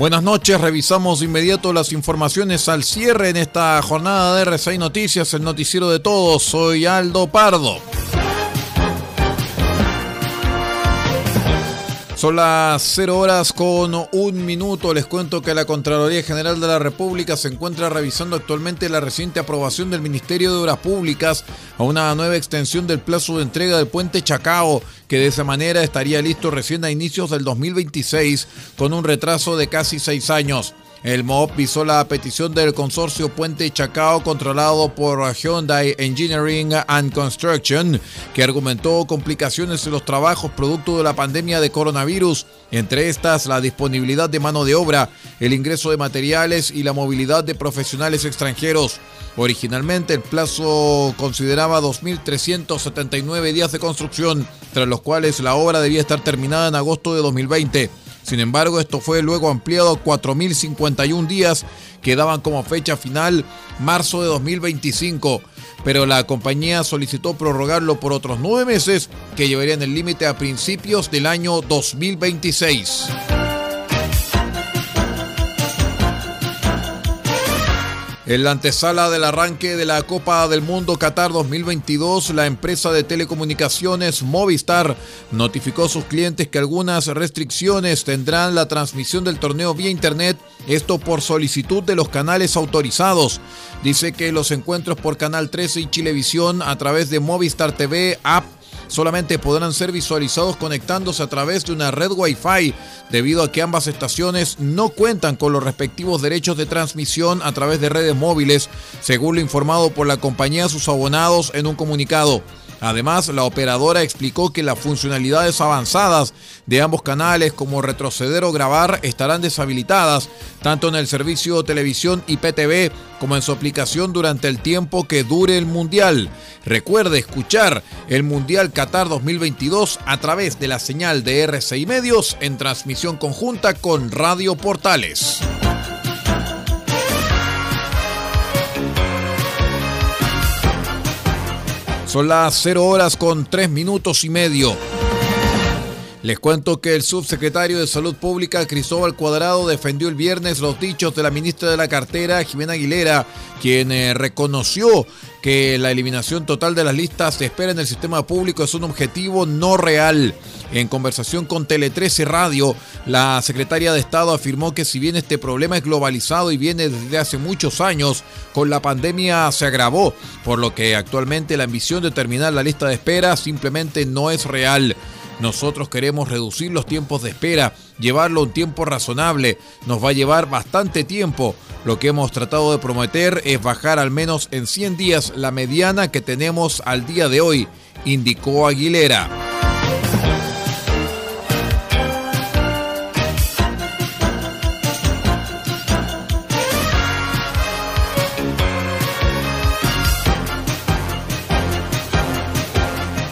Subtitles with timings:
[0.00, 5.34] Buenas noches, revisamos de inmediato las informaciones al cierre en esta jornada de R6 Noticias,
[5.34, 6.42] el noticiero de todos.
[6.42, 7.99] Soy Aldo Pardo.
[12.20, 14.92] Son las 0 horas con un minuto.
[14.92, 19.40] Les cuento que la Contraloría General de la República se encuentra revisando actualmente la reciente
[19.40, 21.46] aprobación del Ministerio de Obras Públicas
[21.78, 25.82] a una nueva extensión del plazo de entrega del puente Chacao, que de esa manera
[25.82, 30.74] estaría listo recién a inicios del 2026, con un retraso de casi seis años.
[31.02, 37.98] El MOB visó la petición del consorcio Puente Chacao controlado por Hyundai Engineering and Construction,
[38.34, 43.62] que argumentó complicaciones en los trabajos producto de la pandemia de coronavirus, entre estas la
[43.62, 45.08] disponibilidad de mano de obra,
[45.40, 49.00] el ingreso de materiales y la movilidad de profesionales extranjeros.
[49.38, 56.22] Originalmente el plazo consideraba 2.379 días de construcción, tras los cuales la obra debía estar
[56.22, 57.90] terminada en agosto de 2020.
[58.22, 61.64] Sin embargo, esto fue luego ampliado a 4.051 días
[62.02, 63.44] que daban como fecha final
[63.78, 65.42] marzo de 2025,
[65.84, 71.10] pero la compañía solicitó prorrogarlo por otros nueve meses que llevarían el límite a principios
[71.10, 73.39] del año 2026.
[78.30, 83.02] En la antesala del arranque de la Copa del Mundo Qatar 2022, la empresa de
[83.02, 84.96] telecomunicaciones Movistar
[85.32, 90.38] notificó a sus clientes que algunas restricciones tendrán la transmisión del torneo vía Internet,
[90.68, 93.40] esto por solicitud de los canales autorizados.
[93.82, 98.44] Dice que los encuentros por Canal 13 y Chilevisión a través de Movistar TV, app
[98.90, 102.74] solamente podrán ser visualizados conectándose a través de una red Wi-Fi,
[103.08, 107.80] debido a que ambas estaciones no cuentan con los respectivos derechos de transmisión a través
[107.80, 108.68] de redes móviles,
[109.00, 112.42] según lo informado por la compañía a sus abonados en un comunicado.
[112.80, 116.32] Además, la operadora explicó que las funcionalidades avanzadas
[116.66, 120.28] de ambos canales como retroceder o grabar estarán deshabilitadas
[120.62, 125.58] tanto en el servicio televisión IPTV como en su aplicación durante el tiempo que dure
[125.58, 126.30] el Mundial.
[126.64, 132.56] Recuerde escuchar el Mundial Qatar 2022 a través de la señal de RCI Medios en
[132.56, 135.40] transmisión conjunta con Radio Portales.
[142.10, 144.76] Son las 0 horas con 3 minutos y medio.
[146.22, 151.14] Les cuento que el subsecretario de Salud Pública, Cristóbal Cuadrado, defendió el viernes los dichos
[151.14, 153.26] de la ministra de la cartera, Jimena Aguilera,
[153.62, 155.06] quien eh, reconoció
[155.40, 158.84] que la eliminación total de las listas de espera en el sistema público es un
[158.84, 160.34] objetivo no real.
[160.72, 162.76] En conversación con Tele 13 Radio,
[163.06, 167.16] la secretaria de Estado afirmó que si bien este problema es globalizado y viene desde
[167.16, 170.14] hace muchos años, con la pandemia se agravó,
[170.44, 174.44] por lo que actualmente la ambición de terminar la lista de espera simplemente no es
[174.44, 174.94] real.
[175.40, 179.58] Nosotros queremos reducir los tiempos de espera, llevarlo a un tiempo razonable.
[179.86, 181.54] Nos va a llevar bastante tiempo.
[181.84, 186.10] Lo que hemos tratado de prometer es bajar al menos en 100 días la mediana
[186.10, 187.68] que tenemos al día de hoy,
[188.04, 189.49] indicó Aguilera.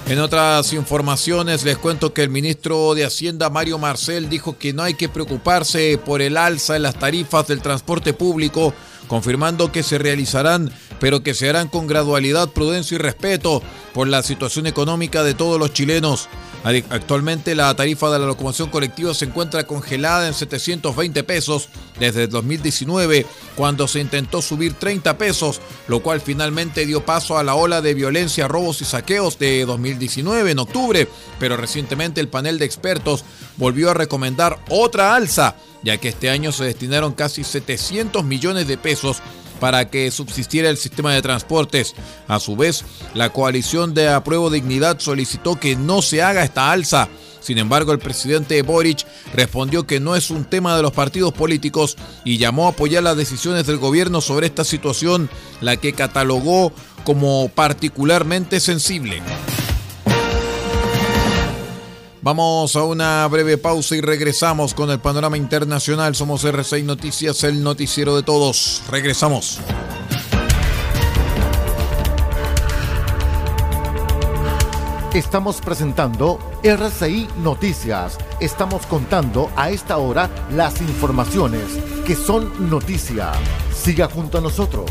[0.08, 4.82] En otras informaciones les cuento que el ministro de Hacienda Mario Marcel dijo que no
[4.82, 8.72] hay que preocuparse por el alza en las tarifas del transporte público,
[9.06, 13.62] confirmando que se realizarán, pero que se harán con gradualidad, prudencia y respeto
[13.92, 16.30] por la situación económica de todos los chilenos.
[16.64, 21.68] Actualmente la tarifa de la locomoción colectiva se encuentra congelada en 720 pesos
[21.98, 27.44] desde el 2019, cuando se intentó subir 30 pesos, lo cual finalmente dio paso a
[27.44, 31.08] la ola de violencia, robos y saqueos de 2019 en octubre,
[31.38, 33.24] pero recientemente el panel de expertos
[33.56, 38.76] volvió a recomendar otra alza, ya que este año se destinaron casi 700 millones de
[38.76, 39.22] pesos
[39.60, 41.94] para que subsistiera el sistema de transportes.
[42.26, 42.84] A su vez,
[43.14, 47.08] la coalición de Apruebo Dignidad solicitó que no se haga esta alza.
[47.40, 51.96] Sin embargo, el presidente Boric respondió que no es un tema de los partidos políticos
[52.24, 55.30] y llamó a apoyar las decisiones del gobierno sobre esta situación,
[55.60, 56.72] la que catalogó
[57.04, 59.22] como particularmente sensible.
[62.20, 66.16] Vamos a una breve pausa y regresamos con el panorama internacional.
[66.16, 68.82] Somos R6 Noticias, el noticiero de todos.
[68.90, 69.60] Regresamos.
[75.14, 78.18] Estamos presentando RCI Noticias.
[78.40, 81.64] Estamos contando a esta hora las informaciones
[82.04, 83.32] que son noticia.
[83.72, 84.90] Siga junto a nosotros.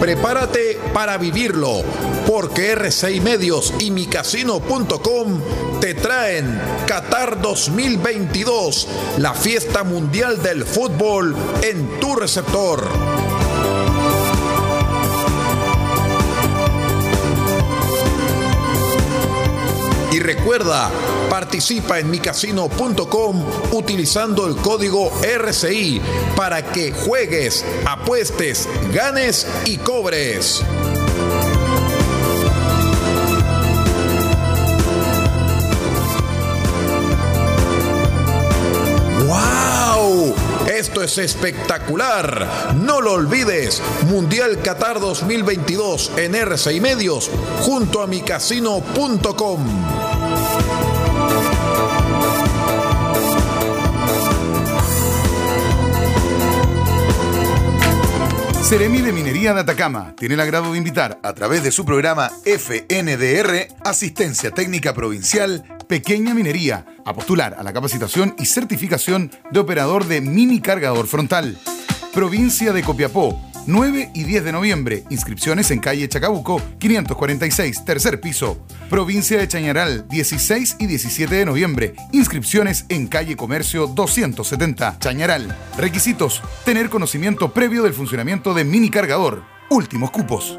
[0.00, 1.82] Prepárate para vivirlo,
[2.26, 5.40] porque R6 Medios y micasino.com
[5.78, 8.88] te traen Qatar 2022,
[9.18, 13.29] la fiesta mundial del fútbol en tu receptor.
[20.12, 20.90] Y recuerda,
[21.28, 26.00] participa en micasino.com utilizando el código RCI
[26.36, 30.64] para que juegues, apuestes, ganes y cobres.
[40.80, 42.74] Esto es espectacular.
[42.74, 43.82] No lo olvides.
[44.06, 47.30] Mundial Qatar 2022 en RCI Medios
[47.60, 49.99] junto a micasino.com.
[58.70, 62.30] Seremi de Minería de Atacama tiene el agrado de invitar a través de su programa
[62.44, 70.06] FNDR, Asistencia Técnica Provincial, Pequeña Minería, a postular a la capacitación y certificación de operador
[70.06, 71.58] de mini cargador frontal.
[72.14, 75.04] Provincia de Copiapó, 9 y 10 de noviembre.
[75.10, 78.64] Inscripciones en calle Chacabuco, 546, tercer piso.
[78.88, 81.94] Provincia de Chañaral, 16 y 17 de noviembre.
[82.12, 85.56] Inscripciones en calle Comercio 270, Chañaral.
[85.76, 89.42] Requisitos: tener conocimiento previo del funcionamiento de mini cargador.
[89.70, 90.58] Últimos cupos.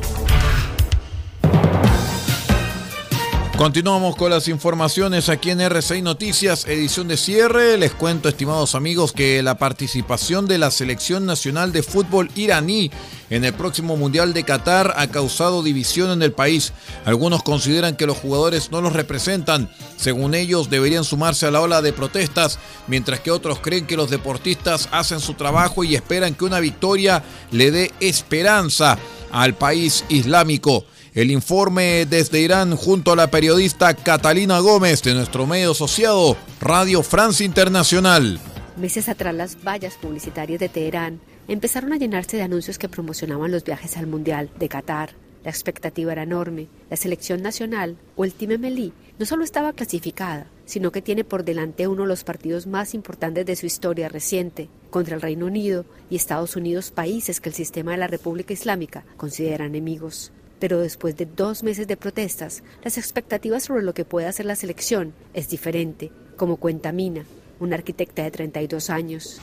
[3.61, 7.77] Continuamos con las informaciones aquí en RCI Noticias, edición de cierre.
[7.77, 12.89] Les cuento, estimados amigos, que la participación de la Selección Nacional de Fútbol iraní
[13.29, 16.73] en el próximo Mundial de Qatar ha causado división en el país.
[17.05, 19.69] Algunos consideran que los jugadores no los representan.
[19.95, 24.09] Según ellos, deberían sumarse a la ola de protestas, mientras que otros creen que los
[24.09, 28.97] deportistas hacen su trabajo y esperan que una victoria le dé esperanza
[29.31, 30.83] al país islámico.
[31.13, 37.03] El informe desde Irán junto a la periodista Catalina Gómez de nuestro medio asociado Radio
[37.03, 38.39] France Internacional.
[38.77, 43.65] Meses atrás las vallas publicitarias de Teherán empezaron a llenarse de anuncios que promocionaban los
[43.65, 45.09] viajes al Mundial de Qatar.
[45.43, 46.69] La expectativa era enorme.
[46.89, 51.43] La selección nacional, o el Team Emelí, no solo estaba clasificada, sino que tiene por
[51.43, 55.83] delante uno de los partidos más importantes de su historia reciente, contra el Reino Unido
[56.09, 61.17] y Estados Unidos, países que el sistema de la República Islámica considera enemigos pero después
[61.17, 65.49] de dos meses de protestas, las expectativas sobre lo que puede hacer la selección es
[65.49, 67.25] diferente, como cuenta Mina,
[67.61, 69.39] una arquitecta de 32 años.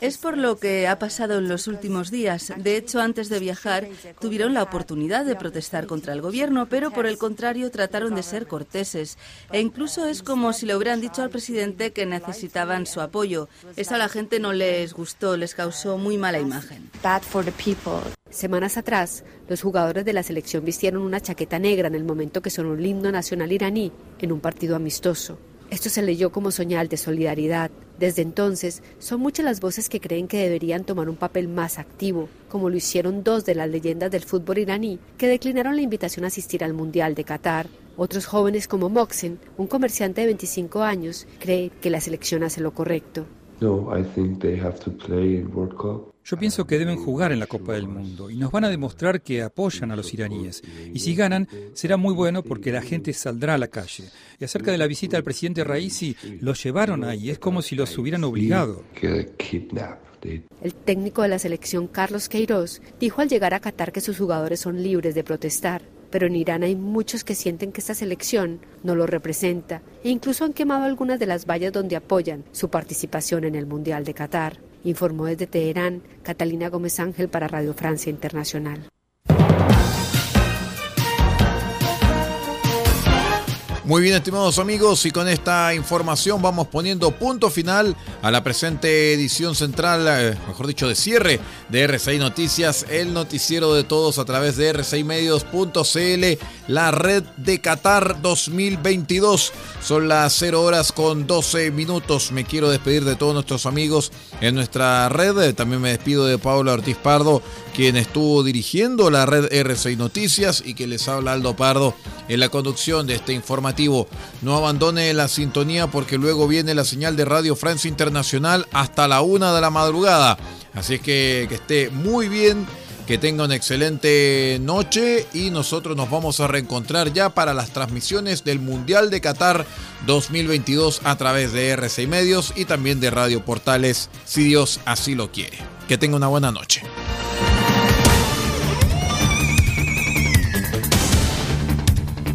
[0.00, 2.52] Es por lo que ha pasado en los últimos días.
[2.56, 3.86] De hecho, antes de viajar,
[4.20, 8.46] tuvieron la oportunidad de protestar contra el gobierno, pero por el contrario trataron de ser
[8.46, 9.18] corteses.
[9.52, 13.48] E incluso es como si le hubieran dicho al presidente que necesitaban su apoyo.
[13.76, 16.90] Eso a la gente no les gustó, les causó muy mala imagen.
[18.30, 22.50] Semanas atrás, los jugadores de la selección vistieron una chaqueta negra en el momento que
[22.50, 25.38] sonó el himno nacional iraní en un partido amistoso.
[25.70, 27.70] Esto se leyó como señal de solidaridad.
[27.98, 32.30] Desde entonces, son muchas las voces que creen que deberían tomar un papel más activo,
[32.48, 36.28] como lo hicieron dos de las leyendas del fútbol iraní que declinaron la invitación a
[36.28, 37.66] asistir al Mundial de Qatar.
[37.98, 42.72] Otros jóvenes como Moxen, un comerciante de 25 años, cree que la selección hace lo
[42.72, 43.26] correcto.
[46.24, 49.22] Yo pienso que deben jugar en la Copa del Mundo y nos van a demostrar
[49.22, 50.62] que apoyan a los iraníes.
[50.92, 54.04] Y si ganan, será muy bueno porque la gente saldrá a la calle.
[54.38, 57.96] Y acerca de la visita al presidente Raisi, los llevaron ahí, es como si los
[57.96, 58.84] hubieran obligado.
[60.60, 64.60] El técnico de la selección, Carlos Queiroz, dijo al llegar a Qatar que sus jugadores
[64.60, 68.94] son libres de protestar pero en Irán hay muchos que sienten que esta selección no
[68.94, 73.54] lo representa e incluso han quemado algunas de las vallas donde apoyan su participación en
[73.54, 78.88] el Mundial de Qatar, informó desde Teherán Catalina Gómez Ángel para Radio Francia Internacional.
[83.88, 89.14] Muy bien, estimados amigos, y con esta información vamos poniendo punto final a la presente
[89.14, 91.40] edición central, eh, mejor dicho, de cierre
[91.70, 98.20] de R6 Noticias, el noticiero de todos a través de r6medios.cl, la red de Qatar
[98.20, 99.52] 2022.
[99.82, 102.30] Son las 0 horas con 12 minutos.
[102.30, 105.54] Me quiero despedir de todos nuestros amigos en nuestra red.
[105.54, 107.40] También me despido de Pablo Ortiz Pardo,
[107.74, 111.94] quien estuvo dirigiendo la red R6 Noticias y que les habla Aldo Pardo
[112.28, 113.77] en la conducción de este informativo.
[114.42, 119.20] No abandone la sintonía porque luego viene la señal de Radio Francia Internacional hasta la
[119.20, 120.36] una de la madrugada.
[120.74, 122.66] Así es que, que esté muy bien,
[123.06, 128.42] que tenga una excelente noche y nosotros nos vamos a reencontrar ya para las transmisiones
[128.42, 129.64] del Mundial de Qatar
[130.06, 135.30] 2022 a través de RCI Medios y también de Radio Portales, si Dios así lo
[135.30, 135.58] quiere.
[135.86, 136.82] Que tenga una buena noche.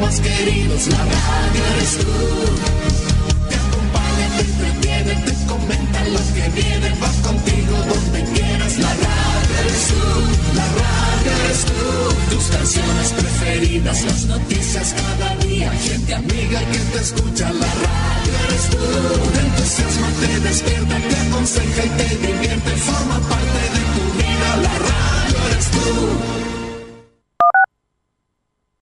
[0.00, 2.63] Más queridos, la radio eres tú.